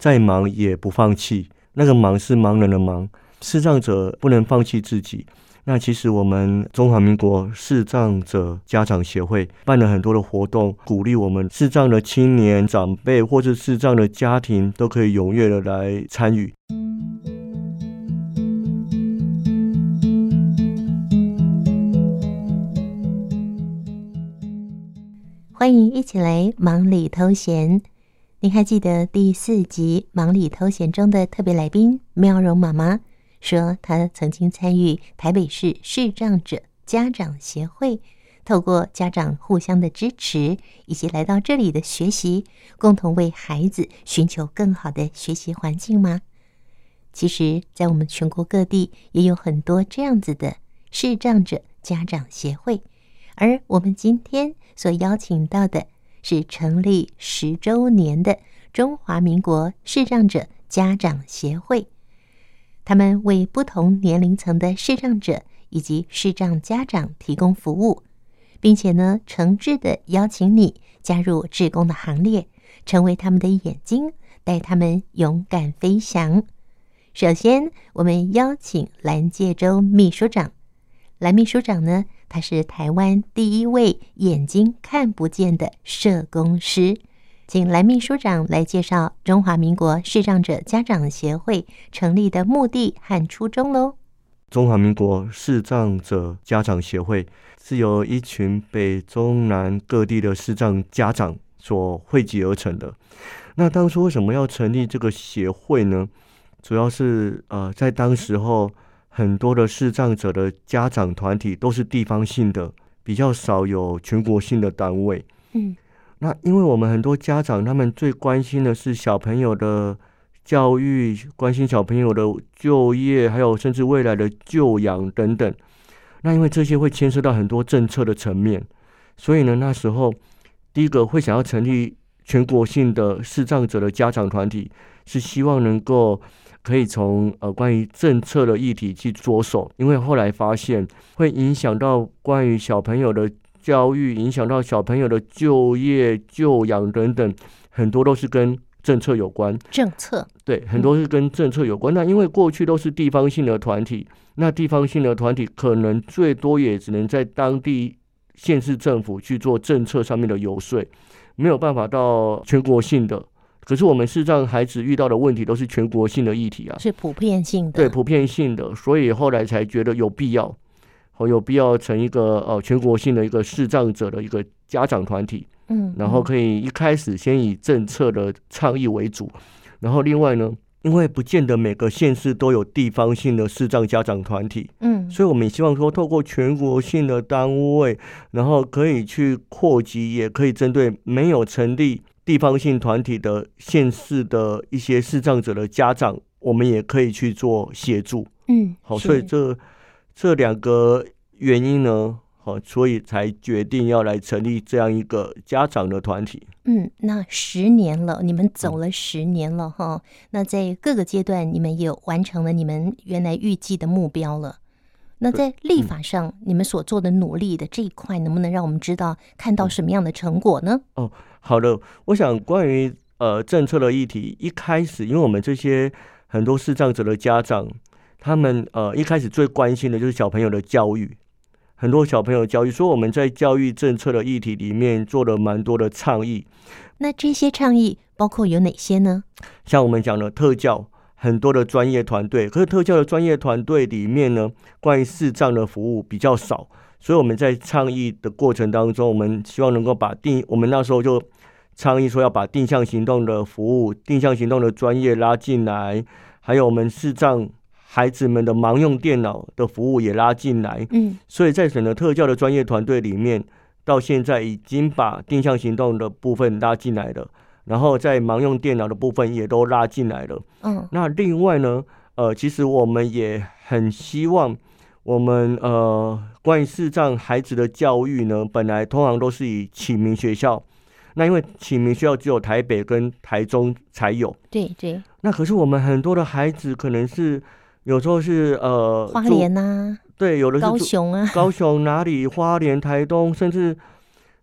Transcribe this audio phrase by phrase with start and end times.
[0.00, 1.48] 再忙也不放弃。
[1.74, 3.06] 那个忙是盲人的忙，
[3.42, 5.26] 视障者不能放弃自己。
[5.64, 16.52] 那其实我们中华民国视障者家长协会办了很多的活动，鼓励我们视障的青年长辈或是视障的家庭都可以踊跃的来参与。
[25.52, 27.82] 欢迎一起来忙里偷闲。
[28.42, 33.00] 您还记得第四集《忙里偷闲》中的特别来宾妙容妈妈
[33.38, 38.00] 说，她曾经参与台北市视障者家长协会，
[38.42, 40.56] 透过家长互相的支持，
[40.86, 42.46] 以及来到这里的学习，
[42.78, 46.22] 共同为孩子寻求更好的学习环境吗？
[47.12, 50.56] 其实，在我们全国各地也有很多这样子的
[50.90, 52.80] 视障者家长协会。
[53.34, 55.88] 而我们今天所邀请到的
[56.22, 58.38] 是成立十周年的
[58.72, 61.86] 中华民国视障者家长协会，
[62.84, 68.02] 他们为不同年龄层的视障者以及视障家长提供服务，
[68.60, 72.46] 并且呢，诚挚的邀请你加入志工的行列，
[72.84, 74.12] 成为他们的眼睛，
[74.44, 76.44] 带他们勇敢飞翔。
[77.12, 80.52] 首先，我们邀请蓝介洲秘书长，
[81.18, 86.96] 蓝秘书长呢，他是台湾第一位眼睛看不见的社工师，
[87.48, 93.96] 请蓝秘书长来介绍中华民国视障者家长协会成立的目的和初衷喽。
[94.48, 97.26] 中华民国视障者家长协会
[97.60, 102.94] 是由一群北中南各地的视障家长所汇集而成的。
[103.56, 106.08] 那当初为什么要成立这个协会呢？
[106.62, 108.70] 主要是呃，在当时候。
[109.12, 112.72] 很多的视障者的家长团体都是地方性的，
[113.02, 115.24] 比较少有全国性的单位。
[115.52, 115.76] 嗯，
[116.20, 119.98] 那因为我们很多家长，他们最关心的是小朋友的
[120.44, 122.22] 教育，关心小朋友的
[122.54, 125.52] 就业，还有甚至未来的就养等等。
[126.22, 128.64] 那因为这些会牵涉到很多政策的层面，
[129.16, 130.14] 所以呢，那时候
[130.72, 134.70] 第一个会想要成立全国性的视障者的家长团体，
[135.04, 136.22] 是希望能够。
[136.62, 143.30] 可以从呃关于政策的议题去着手，因为后来发现会影响到关于小朋友的
[143.62, 147.34] 教育，影响到小朋友的就业、就养等等，
[147.70, 149.58] 很多都是跟政策有关。
[149.70, 151.92] 政策对，很多是跟政策有关。
[151.92, 154.06] 那因为过去都是地方性的团体，
[154.36, 157.96] 那地方性的团体可能最多也只能在当地
[158.34, 160.82] 县市政府去做政策上面的游说，
[161.36, 163.22] 没有办法到全国性的。
[163.64, 170.56] 可是我们视障孩子遇到的问题都是全国性的议题啊，是普遍性的，对，普遍性的，所以后来才觉得有必要，
[171.18, 179.30] 哦有必要成一个呃全国性的一个视障者的一个家长团体，嗯，然后可以一开始先以政策的倡议为主，
[179.80, 180.50] 然后另外呢，
[180.82, 187.98] 因为不见得每个县市都有地方性的视障家长团体，嗯，所以我们也希望说透过全国性的单位，
[188.30, 192.00] 然后可以去扩及，也可以针对没有成立。
[192.24, 198.26] 地方性团体的县市的一些视障者的家长，我们也可以去做协助。
[198.48, 199.56] 嗯，好，所以这
[200.14, 201.04] 这两个
[201.38, 206.46] 原因呢，好，所以才决定要来成立这样一个家长的团体。
[206.64, 210.00] 嗯，那十年了，你们走了十年了哈、嗯。
[210.30, 214.59] 那在各个阶段，你们也有完成了你们原来预计的目标了。
[215.20, 220.80] 那在立法上，嗯、你们所做的努力的这一块，能不能让我们知道看到什么样的成果呢？
[220.94, 221.10] 哦。
[221.42, 225.90] 好的，我想关于呃政策的议题，一开始因为我们这些
[226.26, 227.66] 很多视障者的家长，
[228.18, 231.16] 他们呃一开始最关心的就是小朋友的教育，
[231.76, 236.46] 很多小朋友教育，所以我们在教育政策的议题里面做了蛮多的倡议。
[236.98, 239.24] 那这些倡议包括有哪些呢？
[239.64, 240.89] 像我们讲的特教，
[241.22, 244.50] 很多的专业团队，可是特教的专业团队里面呢，
[244.80, 246.66] 关于视障的服务比较少。
[246.98, 251.22] 所以我们在倡议的过程当中，我们希望能够把定，我们那时候就
[251.76, 256.02] 倡议说要把定向行动的服务、定向行动的专业拉进来，
[256.40, 260.86] 还有我们视障孩子们的盲用电脑的服务也拉进来。
[260.90, 263.44] 嗯，所以在整个特教的专业团队里面，
[263.84, 267.28] 到现在已经把定向行动的部分拉进来了，
[267.64, 270.40] 然后在盲用电脑的部分也都拉进来了。
[270.62, 271.82] 嗯，那另外呢，
[272.14, 274.56] 呃，其实我们也很希望。
[275.02, 280.62] 我们呃，关于视障孩子的教育呢，本来通常都是以启明学校。
[281.14, 284.36] 那因为启明学校只有台北跟台中才有。
[284.50, 285.02] 对对。
[285.22, 287.42] 那可是我们很多的孩子可能是
[287.84, 292.26] 有时候是呃，花莲啊，对，有的是高雄啊，高雄哪里？
[292.26, 293.76] 花莲、台东，甚至，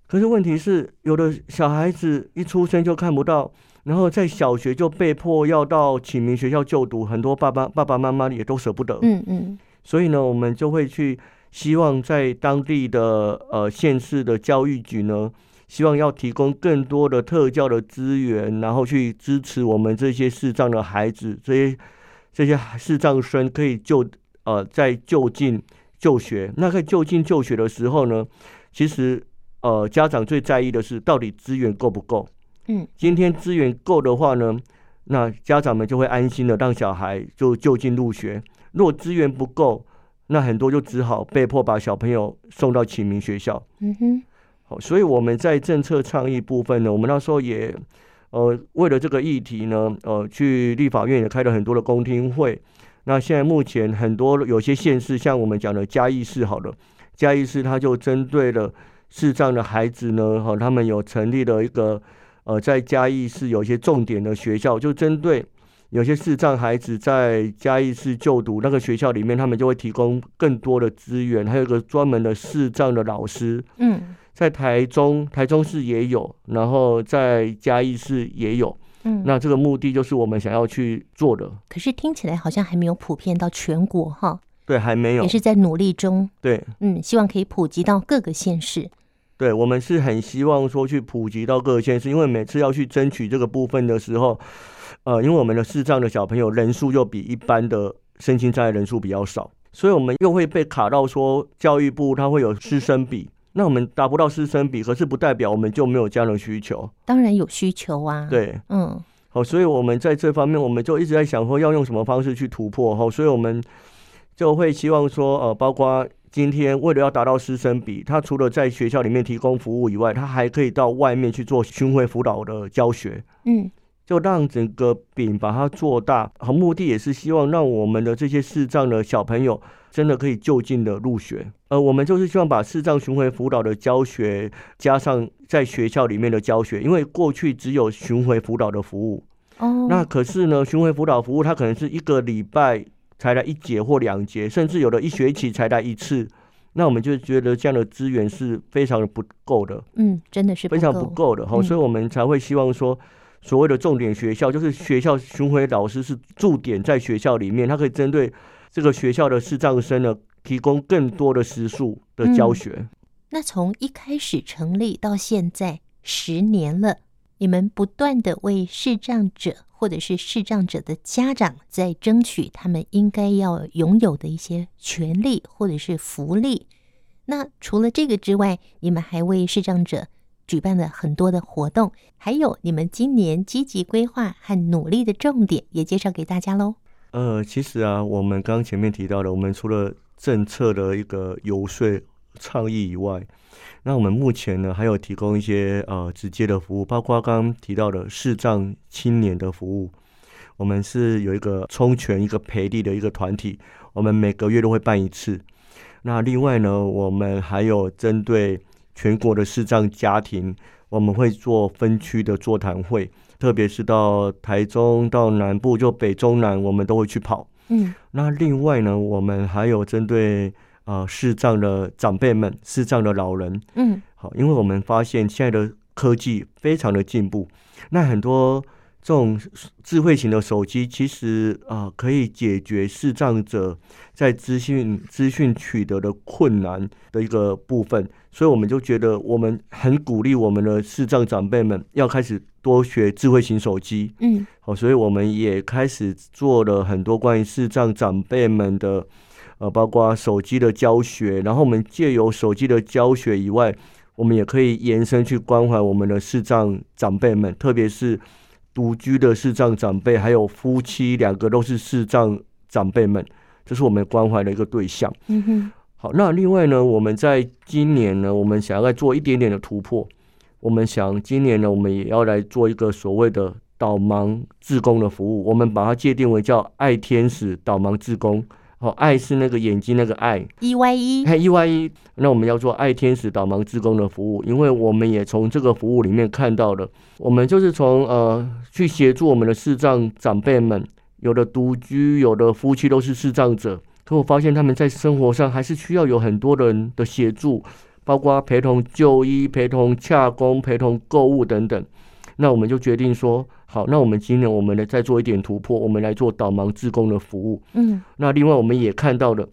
[0.07, 3.51] 可是问题是，有的小孩子一出生就看不到。
[3.83, 8.99] 然后在小学就被迫要到启明学校就读，很多爸爸爸爸妈妈也都舍不得。
[9.01, 9.57] 嗯嗯。
[9.81, 11.17] 所以呢，我们就会去
[11.51, 15.31] 希望在当地的呃县市的教育局呢，
[15.69, 21.77] 希望要提供更多的特教的资源，然后去支持我们这些视障的孩子，这些
[22.33, 24.05] 这些视障生可以就
[24.43, 25.63] 呃在就近
[25.97, 26.51] 就学。
[26.57, 28.25] 那在就近就学的时候呢，
[28.73, 29.23] 其实
[29.67, 32.25] 呃家长最在意的是到底资源够不够。
[32.67, 34.57] 嗯，今天资源够的话呢，
[35.05, 38.41] 那家长们就会安心的让小孩就就近入学。
[38.71, 39.85] 如果资源不够，
[40.27, 43.61] 那很多就只好被迫把小朋友送到启明学校。
[43.79, 44.23] 嗯哼，
[44.63, 47.75] 好，所以我们在政策倡议部分呢，我们那时候也
[48.29, 52.61] 呃为了这个议题呢，呃去立法院也开了很多的公听会。
[53.05, 56.73] 那现在目前很多有些县市，像我们讲的嘉义市，好了，
[57.15, 58.73] 嘉义市它就针对了
[59.09, 62.01] 视障的孩子呢，哈，他们有成立了一个。
[62.49, 65.45] 呃，在嘉义市有一些重点的学校，就针对
[65.89, 73.61] 有些视障孩子在嘉义市就读那个学校里面，他们就会提供更多的资源，还有一个专门的视障的老师。
[73.79, 78.77] 嗯，在台中，台中市也有，然后在嘉义市也有。
[79.03, 81.51] 嗯，那这个目的就是我们想要去做的。
[81.67, 84.39] 可是听起来好像还没有普遍到全国哈。
[84.65, 86.29] 对，还没有，也是在努力中。
[86.39, 88.89] 对，嗯，希望可以普及到各个县市。
[89.37, 94.39] 对，我们是很希望说去普及到各个县市，因为每次要去争取这个部分的时候，
[95.03, 106.89] 呃，因为我们的视障的小朋友人数就比一般的身心障碍人数比较少，所以我们又会被卡到说教育部它会有师生比，那我们达不到师生比，可是不代表我们就没有这样的需求。
[107.05, 108.27] 当然有需求啊。
[108.27, 108.99] 对，嗯，
[109.29, 113.63] 好，所以我们在这方面，我们就一直在想说要用什么方式去突破，哈，所以我们
[114.35, 116.07] 就会希望说，呃，包括。
[116.31, 123.23] 今天为了要达到师生比，他除了在学校里面提供服务以外，他还可以到外面去做巡回辅导的教学。
[123.45, 123.71] 嗯，
[124.05, 129.59] 就让整个饼把它做大，和目的也是希望让我们的这些视障的小朋友
[129.89, 131.51] 真的可以就近的入学。
[131.69, 139.23] 呃，我们就是希望把视障巡回辅导的教学加上在学校里面的教学，因为过去只有巡回辅导的服务。
[139.59, 142.85] 哦，那可是呢，巡回辅导服务它可能是一个礼拜。
[143.17, 146.27] 才来一节或两节，甚至有的一学期才来一次，
[146.73, 149.83] 那我们就觉得这样的资源是非常的不够的。
[149.95, 152.97] 嗯，真的是非常不够的哈，所以我们才会希望说，
[153.41, 158.31] 所谓的重点学校，就是学校巡回老师是驻点在学校里面，他可以针对
[158.71, 162.75] 这个学校的视障生呢，提供更多的时数的教学。
[162.77, 162.89] 嗯，
[163.31, 166.97] 那从一开始成立到现在十年了，
[167.39, 169.55] 你们不断的为视障者。
[169.77, 176.65] 或者是视障者的家长在争取他们应该要拥有的一些权利或者是福利。
[177.25, 180.07] 那除了这个之外，你们还为视障者
[180.47, 186.75] 举办了很多的活动，还有你们今年积极规划和努力的重点也介绍给大家喽。
[187.11, 192.01] 呃，其实啊，我们刚前面提到的，我们除了政策的一个游说
[192.39, 193.25] 倡议以外，
[193.83, 199.89] 那我们目前呢，还有提供一些呃直接的服务，包括刚刚提到的视障青年的服务。
[200.57, 203.59] 我们是有一个充权一个培力的一个团体，
[203.93, 205.39] 我们每个月都会办一次。
[206.01, 208.59] 那另外呢，我们还有针对
[208.95, 210.55] 全国的视障家庭，
[210.89, 217.47] 我们会做分区的座谈会，特别是到台中、到南部，就北中南，我们都会去跑。
[217.69, 220.53] 嗯，那另外呢，我们还有针对。
[220.87, 227.45] 啊，视障的长辈们，视障的老人，嗯，好，因为我们发现现在的科技非常的进步，
[227.89, 228.63] 那很多
[229.01, 229.37] 这种
[229.83, 233.77] 智慧型的手机，其实啊、呃，可以解决视障者
[234.13, 249.05] 在资讯资讯取得的困难的一个部分，所以我们就觉得我们很鼓励我们的视障长辈们要开始多学智慧型手机，嗯，好，所以我们也开始做了很多关于视障长辈们的。
[249.59, 253.75] 呃，包括手机的教学，然后我们借由手机的教学以外，
[254.15, 258.19] 我们也可以延伸去关怀我们的视障长辈们，特别是
[258.73, 263.25] 独居的视障长辈，还有夫妻两个都是视障长辈们，
[263.65, 265.11] 这是我们关怀的一个对象。
[265.27, 265.71] 嗯哼。
[265.99, 270.07] 好，那另外呢，我们在今年呢，我们想要再做一点点的突破，
[270.59, 278.45] 我们想今年呢，我们也要来做一个所谓的导盲志工的服务，我们把它界定为叫爱天使导盲志工。
[278.79, 290.85] 哦，爱是那个眼睛那个爱，E Y E，哎，E Y E，那我们要做爱天使导盲志工的服务，因为我们也从这个服务里面看到了，我们就是从呃去协助我们的视障长辈们，
[291.21, 297.63] 有的独居，有的夫妻都是视障者，可我发现他们在生活上还是需要有很多人的协助，
[298.03, 301.83] 包括陪同就医、陪同洽公、陪同购物等等，
[302.35, 307.61] 那我们就决定说，好，那我们今年我们呢再做一点突破，我们来做导盲志工的服务。
[307.73, 309.45] 嗯，那另外我们也看到了，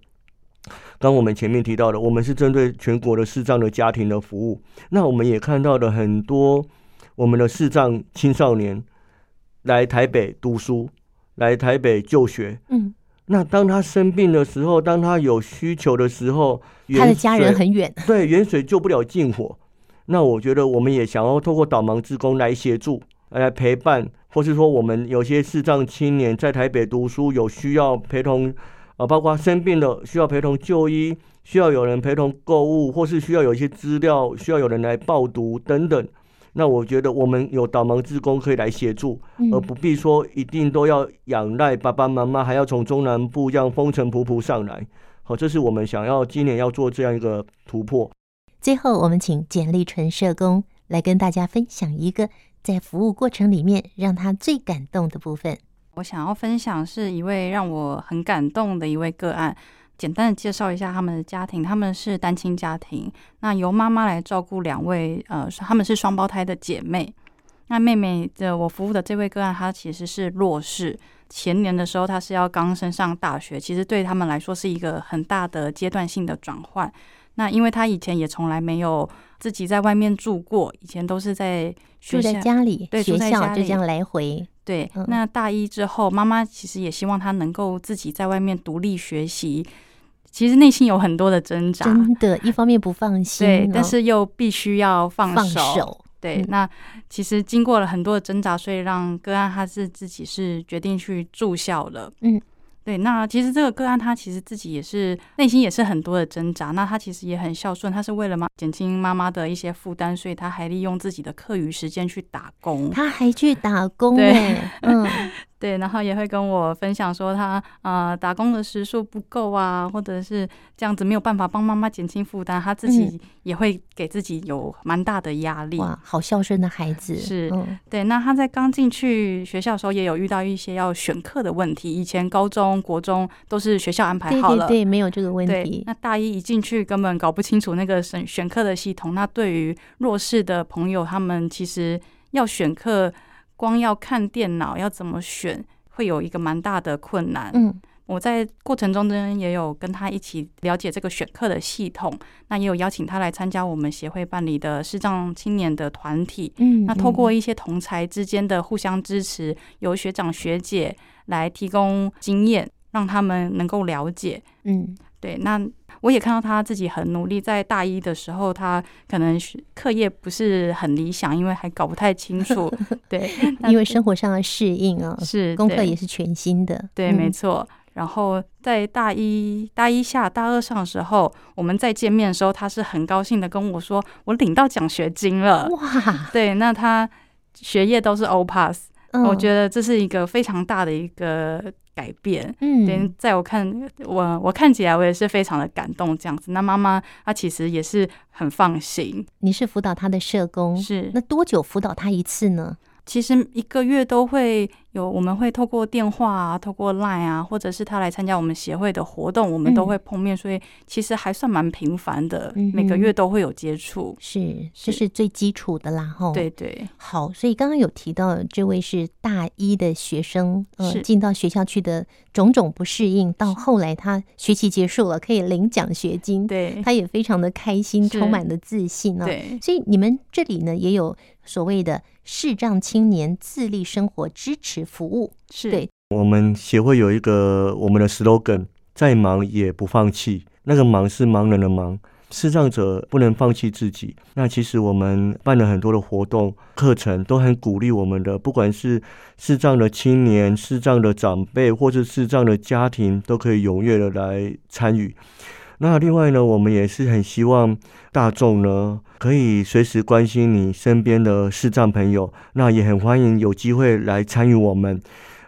[1.01, 4.63] 刚我们前面提到的，我们是针对全国的视障的家庭的服务。
[4.91, 6.65] 那我们也看到了很多
[7.17, 8.85] 我们的视障青少年
[9.63, 10.89] 来台北读书，
[11.35, 12.61] 来台北就学。
[12.69, 12.95] 嗯，
[13.27, 16.63] 那当他生病的时候，当他有需求的时候，
[16.97, 19.59] 他的家人很远，对，远水救不了近火。
[20.07, 23.03] 那我觉得我们也想要透过导盲志工来协助。
[23.41, 28.55] 来陪伴，或是说我们有些视障青年在台北读书，有需要陪同，
[28.97, 36.09] 啊，包括生病的需要陪同就医，需要有人陪同购物，或是需要有一些资料需要有人来报读等等。
[36.57, 39.21] 那我觉得我们有导盲志工可以来协助，
[39.53, 44.87] 而不必说一定都要仰赖爸爸妈妈，还要从中南部这样风尘仆仆上来。
[45.25, 48.09] 好，这是我们想要今年要做这样一个突破。
[48.61, 52.29] 最后，我们请简立纯社工来跟大家分享一个。
[52.65, 55.59] 在服务过程里面，让他最感动的部分，
[55.97, 59.55] 我想要分享是一位让我很感动的一位个案。
[59.99, 67.15] 简单的介绍一下他们的家庭，他们是单亲家庭，那由妈妈来照顾两位，呃，他们是双胞胎的姐妹。
[67.67, 76.91] 那妹妹的我服务的这位个案，她其实是弱势，前年的时候她是要刚升上大学，其实对他们来说是一个很大的阶段性的转换。
[77.35, 84.47] 那因为她以前也从来没有自己在外面住过，以前都是在住在家里，对，学校就这样来回。
[84.65, 89.65] 对，那大一之后，妈妈其实也希望他能够自己在外面独立学习。
[90.31, 95.61] 其实内心有很多的挣扎，真的，一方面不放心，对，但是又必须要放手。
[95.61, 96.69] 放手，对，那
[97.09, 102.11] 其实经过了很多的挣扎，所以让个案他是自己是决定去住校了。
[102.23, 102.41] 嗯。
[102.85, 106.71] 对，那其实这个个案他其实自己也是内心也是很多的挣扎。
[106.73, 112.91] 那他其实也很孝顺，他是为了妈减轻妈妈的一些负担，所以他还利用自己的课余时间去打工。
[112.91, 115.09] 他还去打工，对， 嗯。
[115.57, 125.79] 对，然后也会跟我分享说他呃打工的时数不够啊，或者是这样子没有办法帮妈妈减轻负担，他自己也会给自己有蛮大的压力。
[125.79, 127.17] 哇，好孝顺的孩子。
[127.17, 127.51] 是，
[127.89, 128.05] 对。
[128.05, 131.91] 那他在刚进去学校的时候，也有遇到一些要选课的问题。
[131.91, 135.83] 以前高中国中都是学校安排好了，对，对，对，没有这个问题。
[135.87, 139.15] 那大一一进去根本搞不清楚那个选选课的系统。
[139.15, 142.01] 那对于弱势的朋友，他们其实
[142.31, 143.13] 要选课。
[143.57, 147.53] 光要看电脑要怎么选，会有一个蛮大的困难。
[147.55, 147.73] 嗯，
[148.07, 152.13] 我在过程中呢，也有跟他一起了解这个选课的系统，
[152.49, 156.53] 那也有邀请他来参加我们协会办理的视障青年的团体。
[156.59, 160.97] 嗯，那透过一些同才之间的互相支持，由学长学姐
[161.27, 164.43] 来提供经验，让他们能够了解。
[164.65, 165.61] 嗯，对，那。
[166.01, 169.41] 我也看到他自己很努力，在大一的时候，他可能
[169.75, 172.71] 课业不是很理想，因为还搞不太清楚。
[173.09, 173.31] 对，
[173.71, 176.91] 因为生活上的适应啊，是功课也是全新的。
[176.93, 177.67] 对，没错。
[177.95, 186.29] 然后在大一、大一下、大二上的时候，我们再见面的时候，他是很高兴的跟我说：“我领到奖学金了。”哇！
[186.33, 187.09] 对，那他
[187.55, 188.91] 学业都是 O Pass，
[189.27, 191.73] 我觉得这是一个非常大的一个。
[191.97, 193.73] 改变，嗯，对，在我看
[194.05, 196.51] 我我看起来我也是非常的感动这样子。
[196.51, 199.25] 那妈妈她其实也是很放心。
[199.39, 202.77] 你是辅导他的社工，是，那多久辅导他一次呢？
[203.07, 214.17] 其实一个月都会有，我们会透过电话啊，透过 Line 啊，或者是他来参加我们协会的活动，我们都会碰面，所以其实还算蛮频繁的，每个月都会有接触。
[214.19, 216.33] 是，这是最基础的啦，吼。
[216.33, 216.89] 对对。
[216.97, 229.27] 好，所以刚刚有提到这位是大一的学生，呃，进到学校去的种种不适应，到后来他学期结束了，可以领奖学金，对，他也非常的开心，充满了自信啊。
[229.27, 231.15] 对，所以你们这里呢也有
[231.45, 232.03] 所谓的。
[232.27, 235.87] 视障青年自立生活支持服务，是对。
[236.09, 240.47] 我们协会有一个我们的 slogan：再忙也不放弃。
[240.63, 241.99] 那个忙是盲人的忙，
[242.31, 244.17] 视障者不能放弃自己。
[244.33, 249.03] 那其实我们办了很多的活动、课程，都很鼓励我们的，不管是
[249.37, 255.15] 视障的青年、视障的长辈，或者视障的家庭，都可以踊跃的来参与。
[255.79, 257.77] 那另外呢，我们也是很希望
[258.13, 262.33] 大众呢，可以随时关心你身边的视障朋友。
[262.53, 265.01] 那也很欢迎有机会来参与我们，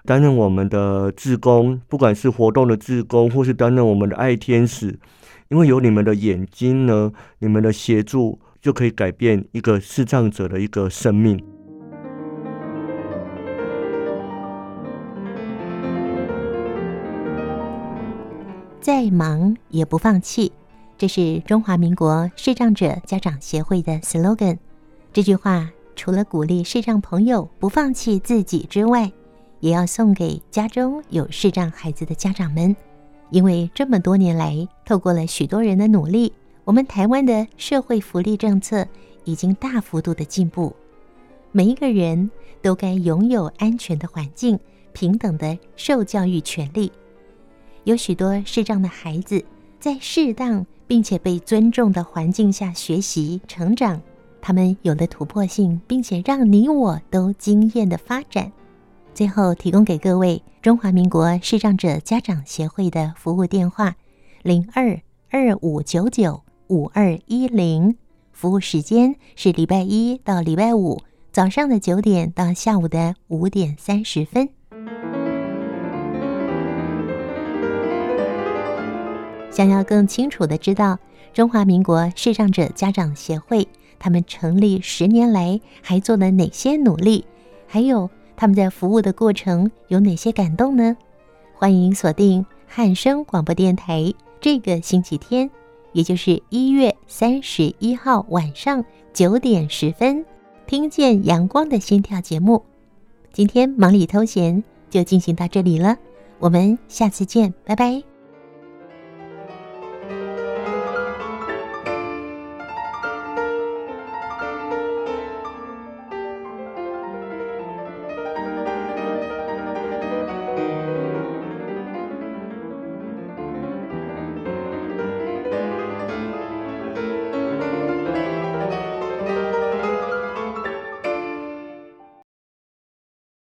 [0.05, 4.99] 担任我们的志工，不管是活动的志工，或是担任我们的爱天使。
[5.49, 11.41] 因为有你们的眼睛呢，你们的协助，就可以改变一个视障者的一个生命。
[19.07, 20.51] 再忙也不放弃，
[20.99, 24.59] 这是中华民国视障者家长协会的 slogan。
[25.13, 29.13] 这句话除了鼓励视障朋友不放弃自己之外，
[29.61, 32.75] 也要送给家中有视障孩子的家长们，
[33.31, 36.33] 因为这么多年来，透过了许多人的努力，
[36.65, 38.85] 我们台湾的社会福利政策
[39.23, 40.75] 已经大幅度的进步，
[41.53, 42.29] 每一个人
[42.61, 44.59] 都该拥有安全的环境、
[44.93, 46.91] 平等的受教育权利。
[47.87, 49.45] 有许多视障的孩子
[49.79, 54.03] 在适当并且被尊重的环境下学习成长。
[54.43, 58.51] 他们有了突破性，并且让你我都惊艳的发展。
[59.15, 63.95] 最后提供给各位中华民国视障者家长协会的服务电话：
[64.43, 65.01] 零二
[65.31, 67.97] 二五九九五二一零。
[68.33, 71.01] 服务时间是礼拜一到礼拜五
[71.31, 74.49] 早上的九点到下午的五点三十分。
[79.57, 80.99] 想要更清楚的知道
[81.33, 83.67] 中华民国视障者家长协会。
[83.99, 87.25] 他们成立十年来还做了哪些努力？
[87.67, 90.95] 还有他们在服务的过程有哪些感动呢？
[91.55, 95.51] 欢迎锁定汉声广播电台这个星期天，
[95.93, 98.85] 也就是一月三十一号晚上
[99.15, 100.23] 九点十分，
[100.67, 102.63] 听见阳光的心跳节目。
[103.33, 105.97] 今天忙里偷闲就进行到这里了，
[106.41, 108.16] 我们下次见，拜拜。